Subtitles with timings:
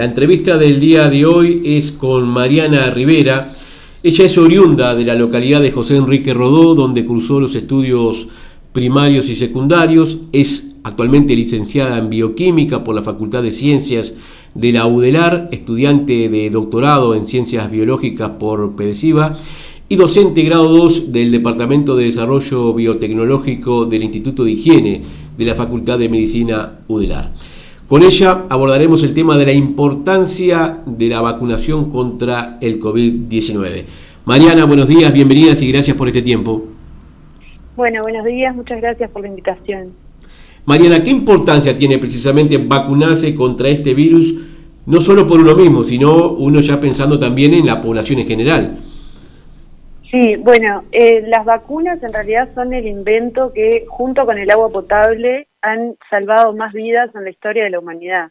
[0.00, 3.52] La entrevista del día de hoy es con Mariana Rivera.
[4.02, 8.26] Ella es oriunda de la localidad de José Enrique Rodó, donde cursó los estudios
[8.72, 10.16] primarios y secundarios.
[10.32, 14.14] Es actualmente licenciada en bioquímica por la Facultad de Ciencias
[14.54, 19.36] de la UDELAR, estudiante de doctorado en ciencias biológicas por PEDESIVA
[19.90, 25.02] y docente grado 2 del Departamento de Desarrollo Biotecnológico del Instituto de Higiene
[25.36, 27.34] de la Facultad de Medicina UDELAR.
[27.90, 33.84] Con ella abordaremos el tema de la importancia de la vacunación contra el COVID-19.
[34.26, 36.66] Mariana, buenos días, bienvenidas y gracias por este tiempo.
[37.74, 39.92] Bueno, buenos días, muchas gracias por la invitación.
[40.66, 44.36] Mariana, ¿qué importancia tiene precisamente vacunarse contra este virus,
[44.86, 48.78] no solo por uno mismo, sino uno ya pensando también en la población en general?
[50.12, 54.68] Sí, bueno, eh, las vacunas en realidad son el invento que junto con el agua
[54.68, 58.30] potable han salvado más vidas en la historia de la humanidad.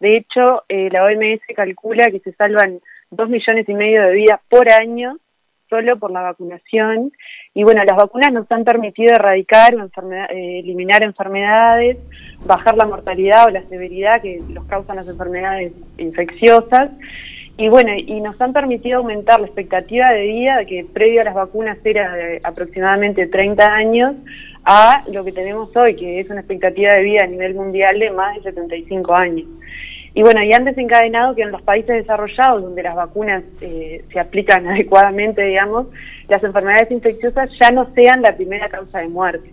[0.00, 2.80] De hecho, eh, la OMS calcula que se salvan
[3.10, 5.18] dos millones y medio de vidas por año
[5.68, 7.12] solo por la vacunación.
[7.52, 11.98] Y bueno, las vacunas nos han permitido erradicar o eh, eliminar enfermedades,
[12.44, 16.90] bajar la mortalidad o la severidad que los causan las enfermedades infecciosas
[17.60, 21.34] y bueno, y nos han permitido aumentar la expectativa de vida, que previo a las
[21.34, 24.14] vacunas era de aproximadamente 30 años,
[24.70, 28.10] a lo que tenemos hoy, que es una expectativa de vida a nivel mundial de
[28.10, 29.46] más de 75 años.
[30.12, 34.20] Y bueno, y han desencadenado que en los países desarrollados, donde las vacunas eh, se
[34.20, 35.86] aplican adecuadamente, digamos,
[36.28, 39.50] las enfermedades infecciosas ya no sean la primera causa de muerte.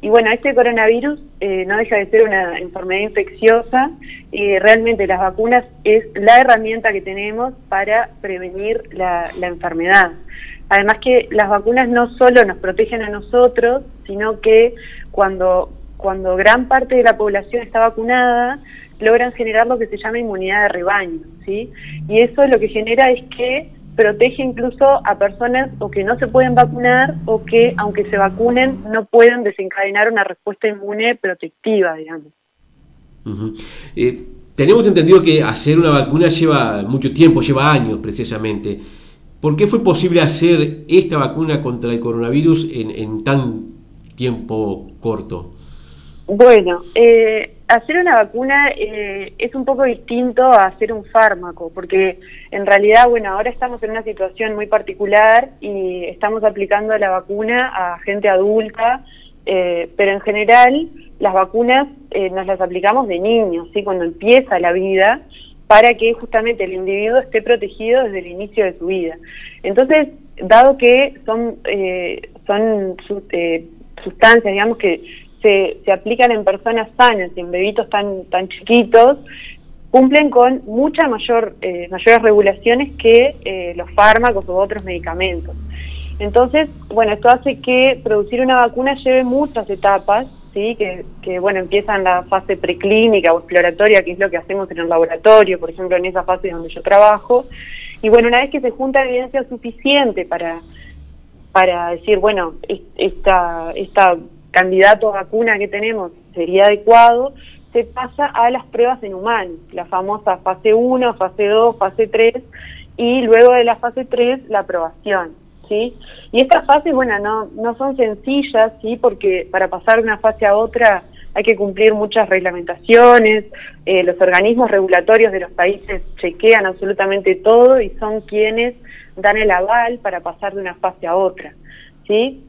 [0.00, 3.92] Y bueno, este coronavirus eh, no deja de ser una enfermedad infecciosa
[4.32, 10.10] y realmente las vacunas es la herramienta que tenemos para prevenir la, enfermedad.
[10.72, 14.74] Además que las vacunas no solo nos protegen a nosotros, sino que
[15.10, 18.58] cuando, cuando gran parte de la población está vacunada,
[18.98, 21.70] logran generar lo que se llama inmunidad de rebaño, ¿sí?
[22.08, 26.26] Y eso lo que genera es que protege incluso a personas o que no se
[26.26, 32.32] pueden vacunar o que, aunque se vacunen, no pueden desencadenar una respuesta inmune protectiva, digamos.
[33.94, 34.24] Eh,
[34.54, 38.80] tenemos entendido que hacer una vacuna lleva mucho tiempo, lleva años precisamente.
[39.42, 43.72] ¿Por qué fue posible hacer esta vacuna contra el coronavirus en, en tan
[44.14, 45.50] tiempo corto?
[46.28, 52.20] Bueno, eh, hacer una vacuna eh, es un poco distinto a hacer un fármaco, porque
[52.52, 57.72] en realidad, bueno, ahora estamos en una situación muy particular y estamos aplicando la vacuna
[57.74, 59.04] a gente adulta,
[59.44, 60.88] eh, pero en general
[61.18, 63.82] las vacunas eh, nos las aplicamos de niños, ¿sí?
[63.82, 65.22] cuando empieza la vida,
[65.72, 69.16] para que justamente el individuo esté protegido desde el inicio de su vida.
[69.62, 71.56] Entonces, dado que son,
[72.46, 72.96] son
[74.04, 75.02] sustancias, digamos, que
[75.40, 79.16] se, se aplican en personas sanas y en bebitos tan, tan chiquitos,
[79.90, 85.56] cumplen con mucha mayor, eh, mayores regulaciones que eh, los fármacos u otros medicamentos.
[86.18, 90.76] Entonces, bueno, esto hace que producir una vacuna lleve muchas etapas, ¿sí?
[90.76, 94.78] que, que bueno, empiezan la fase preclínica o exploratoria, que es lo que hacemos en
[94.78, 97.46] el laboratorio, por ejemplo, en esa fase donde yo trabajo.
[98.02, 100.60] Y bueno, una vez que se junta evidencia suficiente para,
[101.52, 102.54] para decir, bueno,
[102.96, 104.16] esta, esta
[104.50, 107.34] candidato a vacuna que tenemos sería adecuado,
[107.72, 112.34] se pasa a las pruebas en humanos, la famosa fase 1, fase 2, fase 3
[112.98, 115.41] y luego de la fase 3 la aprobación.
[115.74, 118.96] Y estas fases, bueno, no, no son sencillas, ¿sí?
[118.96, 123.46] porque para pasar de una fase a otra hay que cumplir muchas reglamentaciones,
[123.86, 128.74] eh, los organismos regulatorios de los países chequean absolutamente todo y son quienes
[129.16, 131.54] dan el aval para pasar de una fase a otra.
[132.06, 132.44] ¿sí?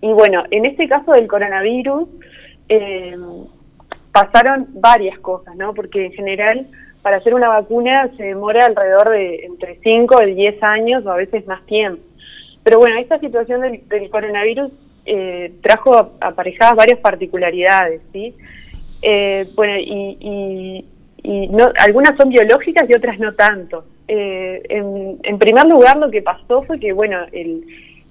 [0.00, 2.08] Y bueno, en este caso del coronavirus
[2.68, 3.16] eh,
[4.12, 5.74] pasaron varias cosas, ¿no?
[5.74, 6.68] Porque en general
[7.02, 11.16] para hacer una vacuna se demora alrededor de entre 5 y 10 años o a
[11.16, 12.02] veces más tiempo.
[12.68, 14.70] Pero bueno, esta situación del, coronavirus
[15.06, 18.34] eh, trajo aparejadas varias particularidades, ¿sí?
[19.00, 20.84] Eh, bueno, y,
[21.24, 23.86] y, no, algunas son biológicas y otras no tanto.
[24.06, 27.64] en, en primer lugar, lo que pasó fue que, bueno, el,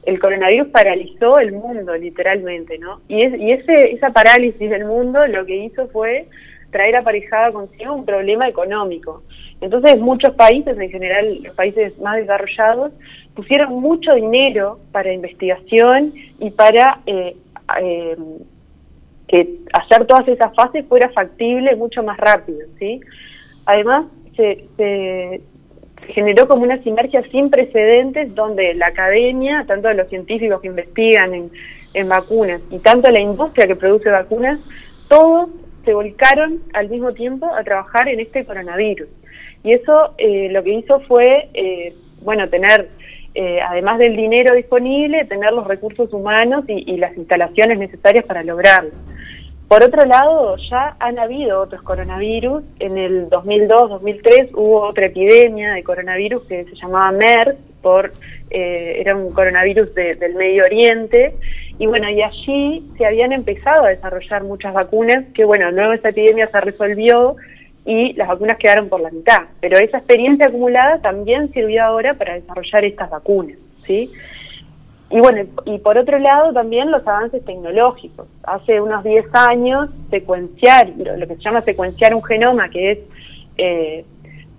[0.08, 3.02] el coronavirus paralizó el mundo literalmente, ¿no?
[3.08, 6.26] Y, es, y ese, esa parálisis del mundo lo que hizo fue
[6.72, 9.24] traer aparejada consigo un problema económico.
[9.62, 12.92] Entonces muchos países, en general los países más desarrollados,
[13.36, 17.36] pusieron mucho dinero para investigación y para eh,
[17.80, 18.18] eh,
[19.28, 23.02] que hacer todas esas fases fuera factible mucho más rápido, ¿sí?
[23.66, 24.06] Además,
[24.36, 25.42] se, se,
[26.10, 31.52] generó como una sinergia sin precedentes donde la academia, tanto los científicos que investigan en,
[32.08, 34.60] vacunas y tanto la industria que produce vacunas,
[35.10, 35.50] todos
[35.88, 39.08] se volcaron al mismo tiempo a trabajar en este coronavirus.
[39.64, 42.90] Y eso eh, lo que hizo fue, eh, bueno, tener,
[43.34, 48.44] eh, además del dinero disponible, tener los recursos humanos y, y, las instalaciones necesarias para
[48.44, 48.92] lograrlo.
[49.70, 52.64] Por otro lado, ya han habido otros coronavirus.
[52.80, 58.12] En el 2002-2003 hubo otra epidemia de coronavirus que se llamaba MERS, por,
[58.50, 61.34] era un coronavirus del Medio Oriente.
[61.80, 66.10] Y bueno, y allí se habían empezado a desarrollar muchas vacunas, que bueno, luego esa
[66.10, 67.36] epidemia se resolvió
[67.86, 69.44] y las vacunas quedaron por la mitad.
[69.62, 74.12] Pero esa experiencia acumulada también sirvió ahora para desarrollar estas vacunas, ¿sí?
[75.10, 78.28] Y bueno, y por otro lado también los avances tecnológicos.
[78.44, 83.00] Hace unos 10 años, secuenciar, lo que se llama secuenciar un genoma, que es
[83.58, 84.06] eh,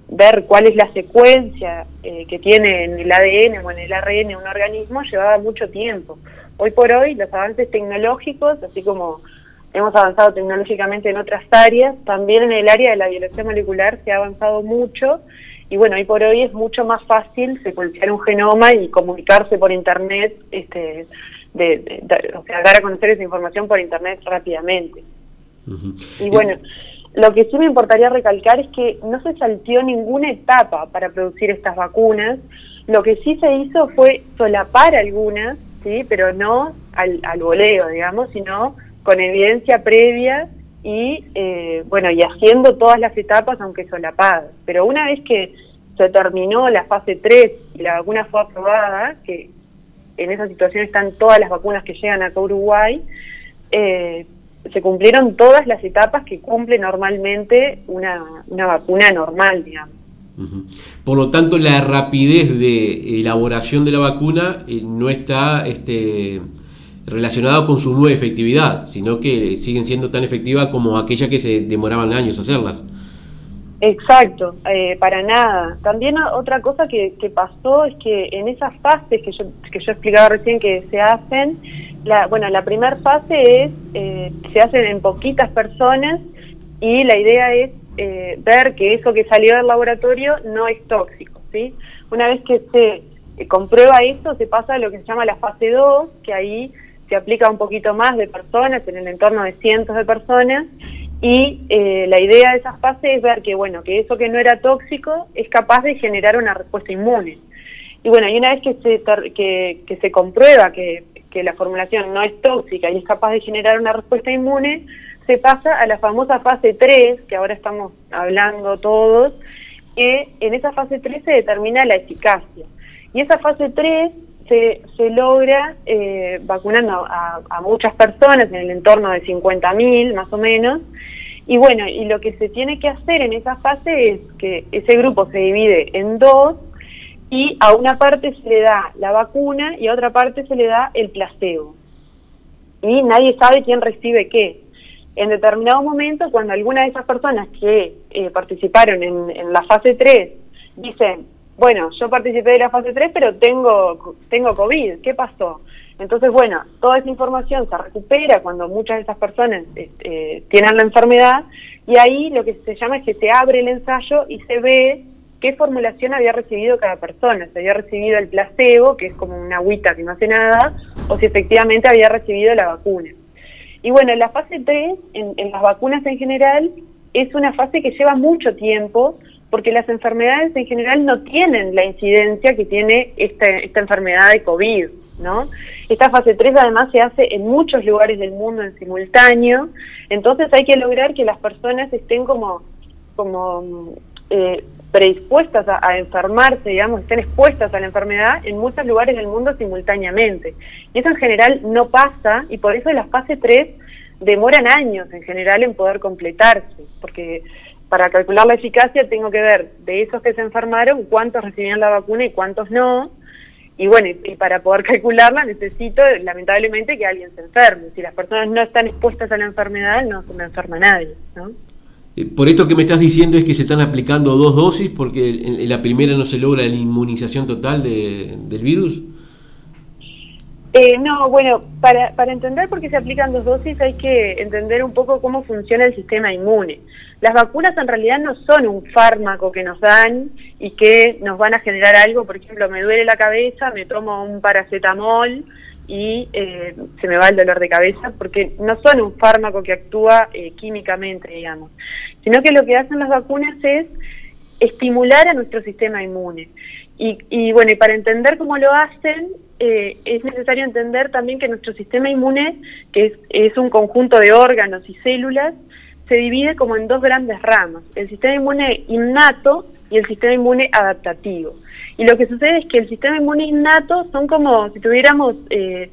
[0.09, 4.37] ver cuál es la secuencia eh, que tiene en el ADN o en el ARN
[4.37, 6.19] un organismo, llevaba mucho tiempo.
[6.59, 9.21] Hoy por hoy los avances tecnológicos, así como
[9.73, 14.13] hemos avanzado tecnológicamente en otras áreas, también en el área de la biología molecular se
[14.13, 15.21] ha avanzado mucho.
[15.71, 19.71] Y bueno, hoy por hoy es mucho más fácil secuenciar un genoma y comunicarse por
[19.71, 21.07] internet, este,
[21.55, 22.03] de,
[22.37, 25.03] o sea, dar a conocer esa información por internet rápidamente.
[26.19, 26.57] Y bueno,
[27.15, 31.51] lo que sí me importaría recalcar es que no se salteó ninguna etapa para producir
[31.51, 32.39] estas vacunas,
[32.87, 38.31] lo que sí se hizo fue solapar algunas, sí, pero no al, al voleo, digamos,
[38.33, 40.49] sino con evidencia previa
[40.83, 45.55] y eh, bueno y haciendo todas las etapas aunque solapadas pero una vez que
[45.97, 49.51] se terminó la fase 3 y la vacuna fue aprobada que
[50.17, 53.03] en esa situación están todas las vacunas que llegan acá a Uruguay
[53.73, 54.27] eh,
[54.73, 59.97] se cumplieron todas las etapas que cumple normalmente una, una vacuna normal digamos
[61.05, 66.41] por lo tanto la rapidez de elaboración de la vacuna eh, no está este
[67.07, 71.63] relacionado con su nueva efectividad, sino que siguen siendo tan efectivas como aquellas que se
[71.63, 72.85] demoraban años hacerlas.
[73.81, 75.79] Exacto, eh, para nada.
[75.83, 80.31] También otra cosa que, pasó es que en esas fases que yo, que yo explicaba
[80.31, 81.59] recién que se hacen,
[82.05, 86.21] la, bueno, la primera fase es, eh, se hacen en poquitas personas
[86.81, 91.41] y la idea es eh, ver que eso que salió del laboratorio no es tóxico,
[91.53, 91.75] ¿sí?
[92.11, 95.71] Una vez que se comprueba eso, se pasa a lo que se llama la fase
[95.71, 96.73] 2, que ahí
[97.09, 100.67] se aplica un poquito más de personas, en el entorno de cientos de personas,
[101.21, 104.39] y eh, la idea de esas fases es ver que, bueno, que eso que no
[104.39, 107.39] era tóxico es capaz de generar una respuesta inmune.
[108.05, 109.03] Y bueno, y una vez que se,
[109.33, 113.41] que, que se comprueba que, que la formulación no es tóxica y es capaz de
[113.41, 114.87] generar una respuesta inmune,
[115.29, 119.35] se pasa a la famosa fase 3, que ahora estamos hablando todos,
[119.95, 122.65] que en esa fase 3 se determina la eficacia.
[123.13, 124.11] Y esa fase 3
[124.49, 130.39] se, se logra eh, vacunando a, muchas personas en el entorno de 50.000 más o
[130.39, 130.81] menos.
[131.47, 134.97] Y bueno, y lo que se tiene que hacer en esa fase es que ese
[134.97, 136.57] grupo se divide en dos
[137.29, 140.69] y a una parte se le da la vacuna y a otra parte se le
[140.69, 141.75] da el placebo.
[142.81, 144.68] Y nadie sabe quién recibe qué.
[145.19, 150.31] En determinado momento, cuando alguna de esas personas que eh, participaron en, la fase 3
[150.77, 151.27] dicen,
[151.57, 155.61] bueno, yo participé de la fase 3, pero tengo, tengo COVID, ¿qué pasó?
[155.99, 160.85] Entonces, bueno, toda esa información se recupera cuando muchas de esas personas este, tienen la
[160.85, 161.43] enfermedad
[161.85, 165.03] y ahí lo que se llama es que se abre el ensayo y se ve
[165.41, 169.57] qué formulación había recibido cada persona, si había recibido el placebo, que es como una
[169.57, 170.77] agüita que no hace nada,
[171.09, 173.11] o si efectivamente había recibido la vacuna.
[173.83, 176.71] Y bueno, la fase 3, en, las vacunas en general,
[177.15, 179.19] es una fase que lleva mucho tiempo,
[179.51, 184.43] porque las enfermedades en general no tienen la incidencia que tiene esta, esta enfermedad de
[184.43, 184.89] COVID,
[185.21, 185.49] ¿no?
[185.89, 189.71] Esta fase 3 además se hace en muchos lugares del mundo en simultáneo,
[190.11, 192.63] entonces hay que lograr que las personas estén como,
[193.17, 193.95] como
[194.29, 199.55] eh, predispuestas a, enfermarse, digamos, estén expuestas a la enfermedad en muchos lugares del mundo
[199.57, 200.55] simultáneamente.
[200.95, 203.69] Y eso en general no pasa y por eso las fase 3
[204.21, 207.43] demoran años en general en poder completarse, porque
[207.89, 211.91] para calcular la eficacia tengo que ver de esos que se enfermaron cuántos recibían la
[211.91, 213.11] vacuna y cuántos no.
[213.77, 217.91] Y bueno, y, para poder calcularla necesito lamentablemente que alguien se enferme.
[217.95, 221.15] Si las personas no están expuestas a la enfermedad, no se me enferma nadie.
[221.37, 221.51] ¿no?
[222.19, 225.31] Eh, por esto que me estás diciendo es que se están aplicando dos dosis porque
[225.31, 229.03] en la primera no se logra la inmunización total de, del virus.
[230.73, 234.83] Eh, no, bueno, para, para entender por qué se aplican dos dosis hay que entender
[234.83, 236.81] un poco cómo funciona el sistema inmune.
[237.21, 241.55] Las vacunas en realidad no son un fármaco que nos dan y que nos van
[241.55, 245.45] a generar algo, por ejemplo, me duele la cabeza, me tomo un paracetamol
[245.89, 249.73] y eh, se me va el dolor de cabeza, porque no son un fármaco que
[249.73, 251.71] actúa eh, químicamente, digamos,
[252.25, 253.87] sino que lo que hacen las vacunas es
[254.61, 256.49] estimular a nuestro sistema inmune.
[257.01, 259.29] Y, bueno, y para entender cómo lo hacen,
[259.61, 262.61] eh, es necesario entender también que nuestro sistema inmune,
[262.93, 265.55] que es, un conjunto de órganos y células,
[266.09, 270.71] se divide como en dos grandes ramas, el sistema inmune innato y el sistema inmune
[270.73, 271.55] adaptativo.
[271.97, 275.91] Y lo que sucede es que el sistema inmune innato son como si tuviéramos eh,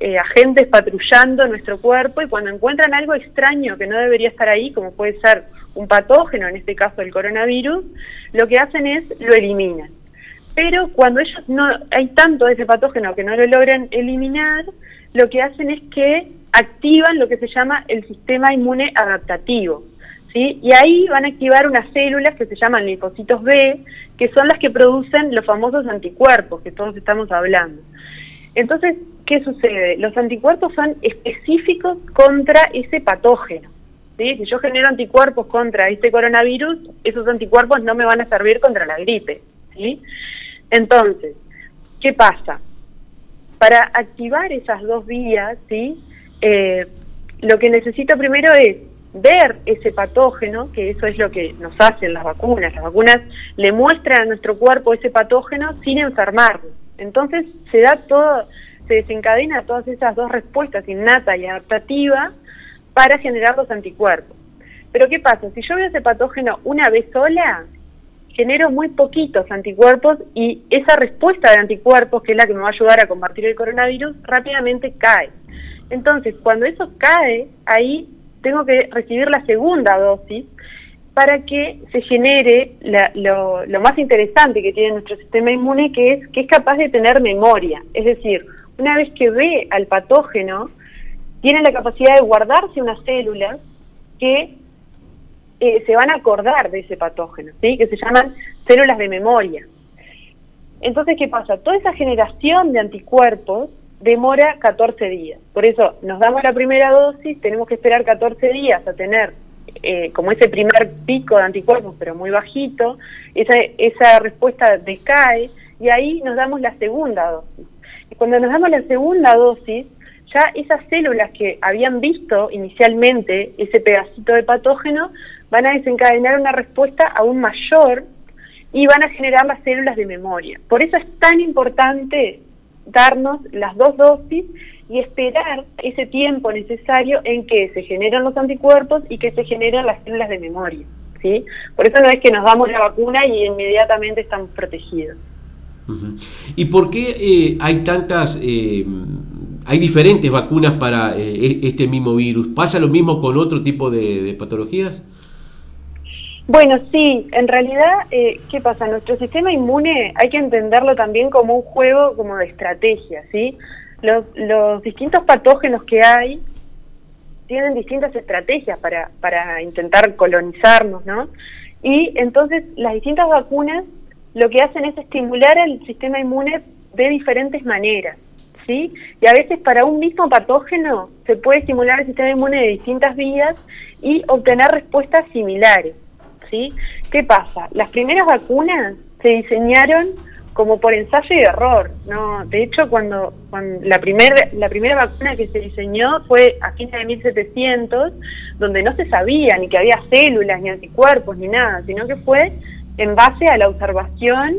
[0.00, 4.72] eh, agentes patrullando nuestro cuerpo y cuando encuentran algo extraño que no debería estar ahí,
[4.72, 7.84] como puede ser un patógeno, en este caso el coronavirus,
[8.32, 9.90] lo que hacen es lo eliminan.
[10.54, 14.66] Pero cuando ellos no hay tanto de ese patógeno que no lo logran eliminar,
[15.14, 19.84] lo que hacen es que activan lo que se llama el sistema inmune adaptativo.
[20.32, 20.58] ¿sí?
[20.62, 23.80] Y ahí van a activar unas células que se llaman linfocitos B,
[24.18, 27.80] que son las que producen los famosos anticuerpos que todos estamos hablando.
[28.54, 29.96] Entonces, ¿qué sucede?
[29.96, 33.70] Los anticuerpos son específicos contra ese patógeno.
[34.16, 34.36] ¿Sí?
[34.36, 38.86] Si yo genero anticuerpos contra este coronavirus, esos anticuerpos no me van a servir contra
[38.86, 39.40] la gripe.
[39.74, 40.02] ¿sí?
[40.70, 41.36] Entonces,
[42.00, 42.60] ¿qué pasa?
[43.58, 46.02] Para activar esas dos vías, ¿sí?
[46.40, 46.86] Eh,
[47.40, 48.78] lo que necesito primero es
[49.14, 52.74] ver ese patógeno, que eso es lo que nos hacen las vacunas.
[52.74, 53.18] Las vacunas
[53.56, 56.72] le muestran a nuestro cuerpo ese patógeno sin enfermarnos.
[56.98, 58.48] Entonces se da todo,
[58.86, 62.32] se desencadena todas esas dos respuestas, innata y adaptativa,
[62.94, 64.36] para generar los anticuerpos.
[64.92, 65.50] Pero ¿qué pasa?
[65.54, 67.64] Si yo veo ese patógeno una vez sola,
[68.34, 72.68] genero muy poquitos anticuerpos y esa respuesta de anticuerpos, que es la que me va
[72.68, 75.30] a ayudar a combatir el coronavirus, rápidamente cae.
[75.90, 78.08] Entonces, cuando eso cae, ahí
[78.42, 80.46] tengo que recibir la segunda dosis
[81.14, 82.72] para que se genere
[83.14, 87.20] lo, más interesante que tiene nuestro sistema inmune, que es que es capaz de tener
[87.20, 87.82] memoria.
[87.92, 88.46] Es decir,
[88.78, 90.70] una vez que ve al patógeno,
[91.42, 93.58] tiene la capacidad de guardarse unas células
[94.18, 94.54] que
[95.60, 97.76] eh, se van a acordar de ese patógeno, ¿sí?
[97.76, 98.34] que se llaman
[98.66, 99.66] células de memoria.
[100.80, 101.58] Entonces, ¿qué pasa?
[101.58, 103.70] Toda esa generación de anticuerpos
[104.00, 105.40] demora 14 días.
[105.52, 109.34] Por eso nos damos la primera dosis, tenemos que esperar 14 días a tener
[109.82, 112.98] eh, como ese primer pico de anticuerpos, pero muy bajito,
[113.34, 117.66] esa, esa respuesta decae y ahí nos damos la segunda dosis.
[118.16, 119.86] Cuando nos damos la segunda dosis,
[120.34, 125.10] ya esas células que habían visto inicialmente ese pedacito de patógeno
[125.50, 128.04] van a desencadenar una respuesta aún mayor
[128.72, 130.60] y van a generar las células de memoria.
[130.68, 132.40] Por eso es tan importante
[132.86, 134.44] darnos las dos dosis
[134.88, 139.86] y esperar ese tiempo necesario en que se generan los anticuerpos y que se generan
[139.86, 140.86] las células de memoria.
[141.20, 141.44] ¿sí?
[141.76, 145.16] Por eso no es que nos damos la vacuna y inmediatamente estamos protegidos.
[146.56, 148.84] ¿Y por qué eh, hay tantas, eh,
[149.66, 152.48] hay diferentes vacunas para eh, e-, este mismo virus?
[152.54, 155.02] ¿Pasa lo mismo con otro tipo de patologías?
[156.48, 158.86] Bueno, sí, en realidad, eh, ¿qué pasa?
[158.88, 163.56] Nuestro sistema inmune hay que entenderlo también como un juego como de estrategia, ¿sí?
[164.02, 166.40] Los, los distintos patógenos que hay
[167.46, 171.28] tienen distintas estrategias para, para intentar colonizarnos, ¿no?
[171.82, 173.84] Y entonces las distintas vacunas
[174.34, 176.60] lo que hacen es estimular el sistema inmune
[176.94, 178.18] de diferentes maneras,
[178.66, 178.92] ¿sí?
[179.20, 183.16] Y a veces para un mismo patógeno se puede estimular el sistema inmune de distintas
[183.16, 183.54] vías
[184.00, 185.94] y obtener respuestas similares.
[186.50, 186.72] ¿sí?
[187.10, 187.68] ¿Qué pasa?
[187.72, 190.08] Las primeras vacunas se diseñaron
[190.52, 192.44] como por ensayo y error, ¿no?
[192.46, 194.00] De hecho, cuando, la,
[194.52, 198.12] la primera vacuna que se diseñó fue a fines de 1700,
[198.58, 202.52] donde no se sabía ni que había células, ni anticuerpos, ni nada, sino que fue
[202.98, 204.56] en base a la observación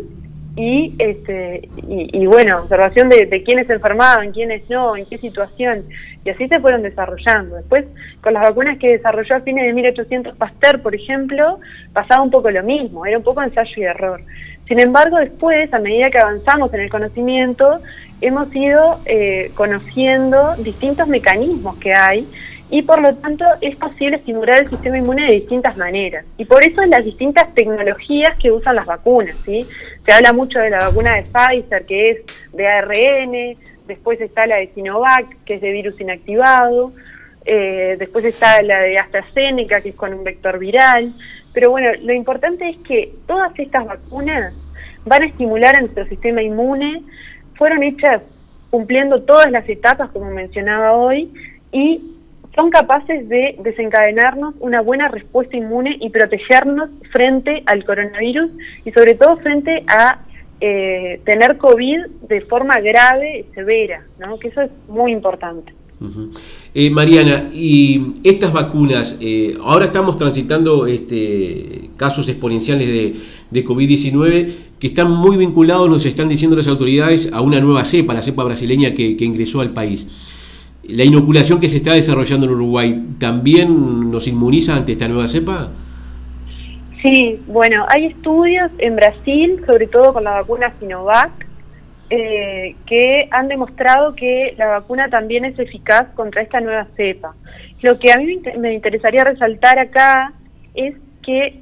[0.55, 5.85] y este y, bueno observación de, de, quiénes enfermaban quiénes no en qué situación.
[6.25, 7.55] Y así se fueron desarrollando.
[7.55, 7.85] Después
[8.21, 11.59] con las vacunas que desarrolló a fines de 1800 Pasteur por ejemplo
[11.91, 14.21] pasaba un poco lo mismo era un poco ensayo y error.
[14.67, 17.81] Sin embargo después a medida que avanzamos en el conocimiento
[18.21, 22.27] hemos ido eh, conociendo distintos mecanismos que hay
[22.73, 26.25] y por lo tanto es posible estimular el sistema inmune de distintas maneras.
[26.39, 29.59] Y por eso las distintas tecnologías que usan las vacunas, ¿sí?
[30.01, 34.55] Se habla mucho de la vacuna de Pfizer, que es de ARN, después está la
[34.55, 36.91] de Sinovac, que es de virus inactivado,
[37.45, 41.13] eh, después está la de AstraZeneca, que es con un vector viral.
[41.53, 44.51] Pero bueno, lo importante es que todas estas vacunas
[45.05, 47.03] van a estimular a nuestro sistema inmune,
[47.53, 48.23] fueron hechas
[48.71, 51.31] cumpliendo todas las etapas, como mencionaba hoy,
[51.71, 52.12] y
[52.55, 58.51] son capaces de desencadenarnos una buena respuesta inmune y protegernos frente al coronavirus
[58.85, 60.19] y sobre todo frente a
[60.61, 64.37] eh, tener COVID de forma grave, severa, ¿no?
[64.37, 65.73] que eso es muy importante.
[66.73, 73.15] Eh, Mariana, y estas vacunas, eh, ahora estamos transitando este, casos exponenciales de,
[73.51, 78.13] de COVID-19 que están muy vinculados, nos están diciendo las autoridades, a una nueva cepa,
[78.13, 80.07] la cepa brasileña que, ingresó al país.
[80.83, 85.69] ¿La inoculación que se está desarrollando en Uruguay también nos inmuniza ante esta nueva cepa?
[87.01, 91.31] Sí, bueno, hay estudios en Brasil, sobre todo con la vacuna Sinovac,
[92.09, 97.33] eh, que han demostrado que la vacuna también es eficaz contra esta nueva cepa.
[97.81, 100.33] Lo que a mí me interesaría resaltar acá
[100.75, 101.59] es que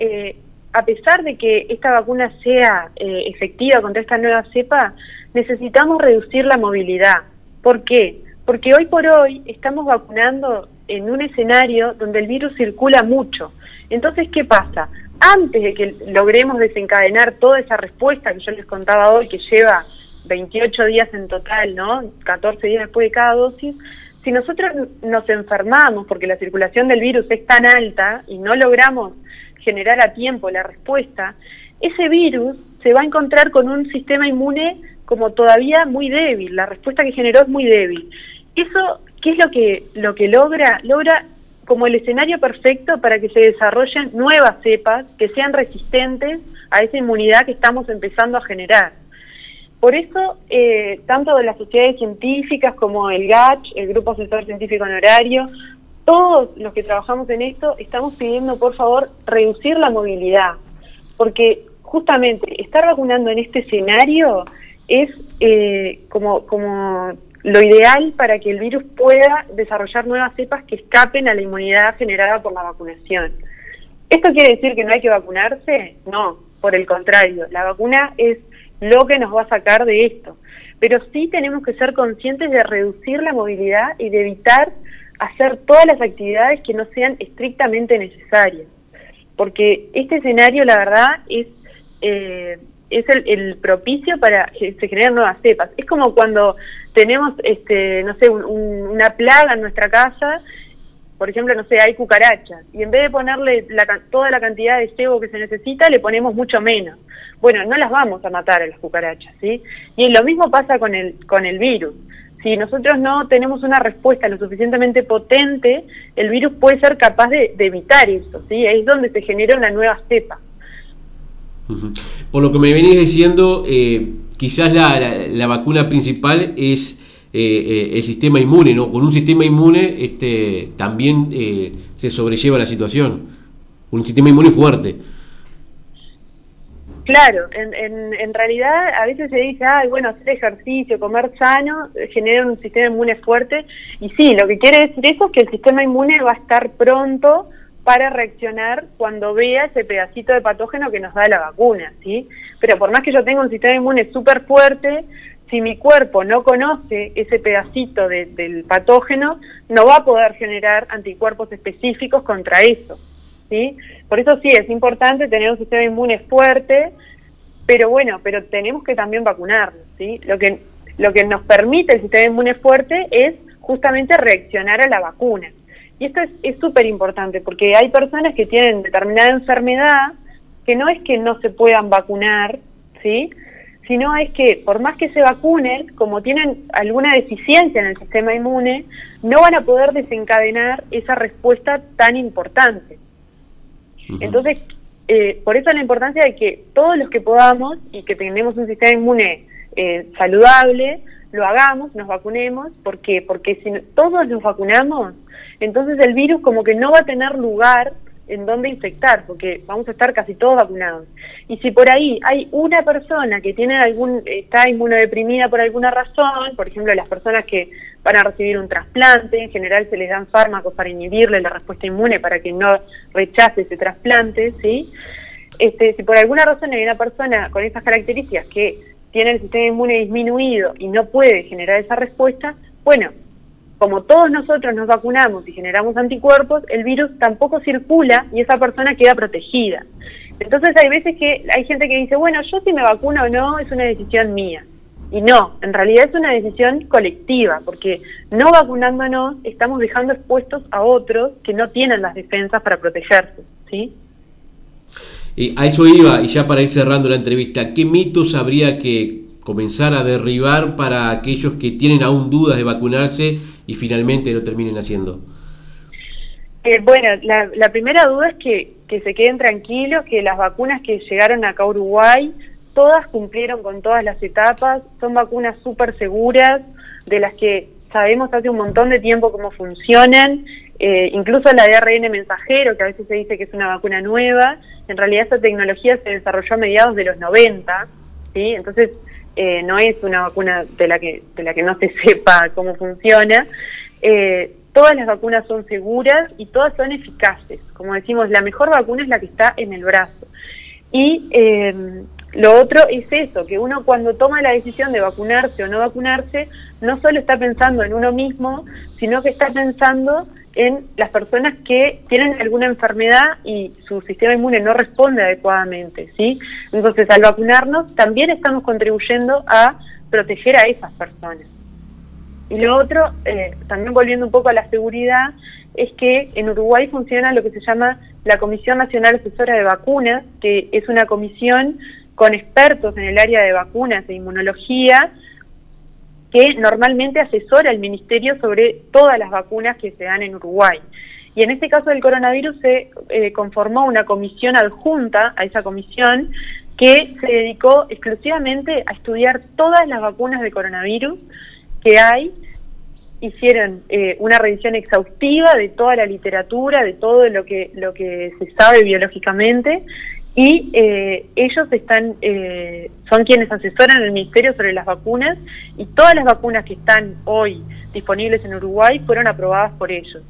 [0.00, 0.36] eh,
[0.72, 4.94] a pesar de que esta vacuna sea eh, efectiva contra esta nueva cepa,
[5.34, 7.22] necesitamos reducir la movilidad.
[7.62, 8.20] ¿Por qué?
[8.48, 13.52] Porque hoy por hoy estamos vacunando en un escenario donde el virus circula mucho.
[13.90, 14.88] Entonces, ¿qué pasa?
[15.20, 19.84] Antes de que logremos desencadenar toda esa respuesta que yo les contaba hoy, que lleva
[20.24, 22.04] 28 días en total, ¿no?
[22.24, 23.76] 14 días después de cada dosis,
[24.24, 29.12] si nosotros nos enfermamos porque la circulación del virus es tan alta y no logramos
[29.58, 31.34] generar a tiempo la respuesta,
[31.82, 36.64] ese virus se va a encontrar con un sistema inmune como todavía muy débil, la
[36.66, 38.10] respuesta que generó es muy débil.
[38.58, 40.80] Eso, ¿qué es lo que, lo que logra?
[40.82, 41.26] Logra
[41.64, 46.96] como el escenario perfecto para que se desarrollen nuevas cepas que sean resistentes a esa
[46.96, 48.94] inmunidad que estamos empezando a generar.
[49.78, 54.82] Por eso, eh, tanto de las sociedades científicas como el GACH, el Grupo Asesor Científico
[54.82, 55.46] Honorario,
[56.04, 60.54] todos los que trabajamos en esto estamos pidiendo, por favor, reducir la movilidad,
[61.16, 64.46] porque justamente estar vacunando en este escenario
[64.88, 70.76] es eh, como, como lo ideal para que el virus pueda desarrollar nuevas cepas que
[70.76, 73.32] escapen a la inmunidad generada por la vacunación.
[74.10, 75.96] ¿Esto quiere decir que no hay que vacunarse?
[76.10, 78.38] No, por el contrario, la vacuna es
[78.80, 80.36] lo que nos va a sacar de esto.
[80.80, 84.72] Pero sí tenemos que ser conscientes de reducir la movilidad y de evitar
[85.18, 88.66] hacer todas las actividades que no sean estrictamente necesarias.
[89.36, 91.46] Porque este escenario, la verdad, es,
[92.00, 92.58] eh,
[92.90, 95.70] es el, propicio para que se generen nuevas cepas.
[95.76, 96.56] Es como cuando
[96.94, 100.40] tenemos, este, no sé, una plaga en nuestra casa,
[101.16, 103.66] por ejemplo, no sé, hay cucarachas, y en vez de ponerle
[104.10, 106.98] toda la cantidad de cebo que se necesita, le ponemos mucho menos.
[107.40, 109.62] Bueno, no las vamos a matar a las cucarachas, ¿sí?
[109.96, 111.94] Y lo mismo pasa con el, con el virus
[112.42, 117.54] si nosotros no tenemos una respuesta lo suficientemente potente, el virus puede ser capaz de,
[117.58, 118.64] evitar eso, ¿sí?
[118.64, 120.38] Es donde se genera una nueva cepa.
[122.30, 126.98] Por lo que me venís diciendo, eh, quizás la, vacuna principal es
[127.32, 128.90] eh, eh, el sistema inmune, ¿no?
[128.90, 131.30] Con un sistema inmune este, también
[131.96, 133.28] se sobrelleva la situación,
[133.90, 134.96] un sistema inmune fuerte.
[137.04, 141.88] Claro, en, en, en, realidad a veces se dice, ay, bueno, hacer ejercicio, comer sano,
[142.10, 143.64] genera un sistema inmune fuerte.
[143.98, 146.70] Y sí, lo que quiere decir eso es que el sistema inmune va a estar
[146.72, 147.48] pronto
[147.88, 152.28] para reaccionar cuando vea ese pedacito de patógeno que nos da la vacuna, ¿sí?
[152.60, 155.06] Pero por más que yo tenga un sistema inmune súper fuerte,
[155.48, 161.50] si mi cuerpo no conoce ese pedacito del patógeno, no va a poder generar anticuerpos
[161.50, 162.98] específicos contra eso.
[163.48, 163.78] ¿sí?
[164.06, 166.92] Por eso sí, es importante tener un sistema inmune fuerte,
[167.64, 170.20] pero bueno, pero tenemos que también vacunarnos, ¿sí?
[170.26, 170.58] Lo que,
[170.98, 175.48] lo que nos permite el sistema inmune fuerte es justamente reaccionar a la vacuna.
[175.98, 180.12] Y esto es súper importante porque hay personas que tienen determinada enfermedad
[180.64, 182.58] que no es que no se puedan vacunar,
[183.02, 183.30] ¿sí?
[183.88, 188.34] sino es que por más que se vacunen, como tienen alguna deficiencia en el sistema
[188.34, 188.84] inmune,
[189.22, 192.98] no van a poder desencadenar esa respuesta tan importante.
[194.20, 194.58] Entonces,
[195.08, 198.66] eh, por eso la importancia de que todos los que podamos y que tengamos un
[198.66, 201.00] sistema inmune eh, saludable,
[201.32, 202.72] lo hagamos, nos vacunemos.
[202.82, 203.22] ¿Por qué?
[203.26, 205.14] Porque si todos nos vacunamos,
[205.60, 207.92] entonces el virus como que no va a tener lugar
[208.28, 211.06] en dónde infectar, porque vamos a estar casi todos vacunados.
[211.48, 216.54] Y si por ahí hay una persona que tiene algún está inmunodeprimida por alguna razón,
[216.54, 217.70] por ejemplo, las personas que
[218.02, 221.86] van a recibir un trasplante, en general se les dan fármacos para inhibirle la respuesta
[221.86, 222.78] inmune para que no
[223.12, 224.92] rechace ese trasplante, ¿sí?
[225.58, 228.78] Este, si por alguna razón hay una persona con esas características que
[229.12, 233.10] tiene el sistema inmune disminuido y no puede generar esa respuesta, bueno,
[233.78, 238.96] como todos nosotros nos vacunamos y generamos anticuerpos, el virus tampoco circula y esa persona
[238.96, 239.84] queda protegida.
[240.40, 243.58] Entonces hay veces que hay gente que dice, bueno, yo si me vacuno o no
[243.58, 244.64] es una decisión mía.
[245.10, 250.82] Y no, en realidad es una decisión colectiva, porque no vacunándonos estamos dejando expuestos a
[250.82, 253.94] otros que no tienen las defensas para protegerse, ¿sí?
[255.40, 259.20] Y a eso iba, y ya para ir cerrando la entrevista, ¿qué mitos habría que
[259.38, 264.76] comenzar a derribar para aquellos que tienen aún dudas de vacunarse y finalmente lo terminen
[264.76, 265.20] haciendo?
[266.64, 270.98] Eh, bueno, la, primera duda es que, que se queden tranquilos, que las vacunas que
[271.08, 272.34] llegaron acá a Uruguay,
[272.74, 276.62] todas cumplieron con todas las etapas, son vacunas súper seguras,
[277.06, 280.44] de las que sabemos hace un montón de tiempo cómo funcionan,
[280.78, 284.00] eh, incluso la de ARN mensajero, que a veces se dice que es una vacuna
[284.00, 287.88] nueva, en realidad esa tecnología se desarrolló a mediados de los 90,
[288.32, 288.54] ¿sí?
[288.54, 288.90] entonces
[289.36, 292.74] eh, no es una vacuna de la que, de la que no se sepa cómo
[292.74, 293.46] funciona.
[294.02, 297.60] Eh, todas las vacunas son seguras y todas son eficaces.
[297.72, 300.26] Como decimos, la mejor vacuna es la que está en el brazo.
[300.90, 301.74] Y eh,
[302.32, 306.48] lo otro es eso, que uno cuando toma la decisión de vacunarse o no vacunarse,
[306.80, 308.64] no solo está pensando en uno mismo,
[308.98, 314.60] sino que está pensando en las personas que tienen alguna enfermedad y su sistema inmune
[314.60, 316.38] no responde adecuadamente, ¿sí?
[316.72, 319.78] Entonces, al vacunarnos, también estamos contribuyendo a
[320.10, 321.46] proteger a esas personas.
[322.50, 325.34] Y lo otro, eh, también volviendo un poco a la seguridad,
[325.74, 330.24] es que en Uruguay funciona lo que se llama la Comisión Nacional Asesora de Vacunas,
[330.40, 331.78] que es una comisión
[332.14, 335.12] con expertos en el área de vacunas e inmunología,
[336.30, 340.78] que normalmente asesora al Ministerio sobre todas las vacunas que se dan en Uruguay.
[341.34, 346.32] Y en este caso del coronavirus se eh, conformó una comisión adjunta a esa comisión
[346.76, 351.18] que se dedicó exclusivamente a estudiar todas las vacunas de coronavirus
[351.82, 352.32] que hay,
[353.20, 358.32] hicieron eh, una revisión exhaustiva de toda la literatura, de todo lo que, lo que
[358.38, 359.82] se sabe biológicamente,
[360.40, 365.36] y eh, ellos están eh, son quienes asesoran al ministerio sobre las vacunas
[365.76, 367.60] y todas las vacunas que están hoy
[367.92, 370.22] disponibles en Uruguay fueron aprobadas por ellos.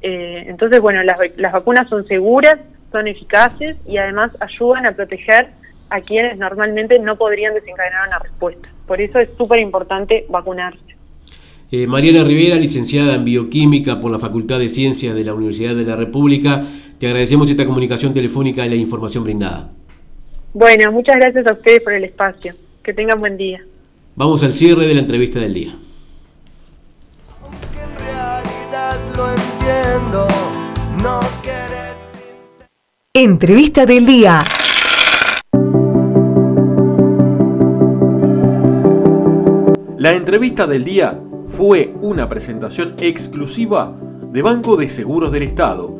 [0.00, 2.56] entonces, bueno, las, las vacunas son seguras,
[2.90, 5.48] son eficaces y además ayudan a proteger
[5.90, 8.66] a quienes normalmente no podrían desencadenar una respuesta.
[8.86, 10.90] Por eso es súper importante vacunarse.
[11.70, 15.84] Eh, Mariana Rivera, licenciada en Bioquímica por la Facultad de Ciencias de la Universidad de
[15.84, 16.64] la República,
[17.00, 19.70] te agradecemos esta comunicación telefónica y la información brindada.
[20.52, 22.54] Bueno, muchas gracias a ustedes por el espacio.
[22.82, 23.64] Que tengan buen día.
[24.16, 25.72] Vamos al cierre de la entrevista del día.
[33.14, 34.38] Entrevista del día.
[39.96, 43.98] La entrevista del día fue una presentación exclusiva
[44.32, 45.99] de Banco de Seguros del Estado,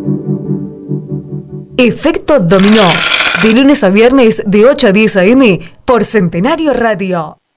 [1.83, 2.83] Efecto Dominó,
[3.41, 5.59] de lunes a viernes de 8 a 10 a.m.
[5.83, 7.40] por Centenario Radio.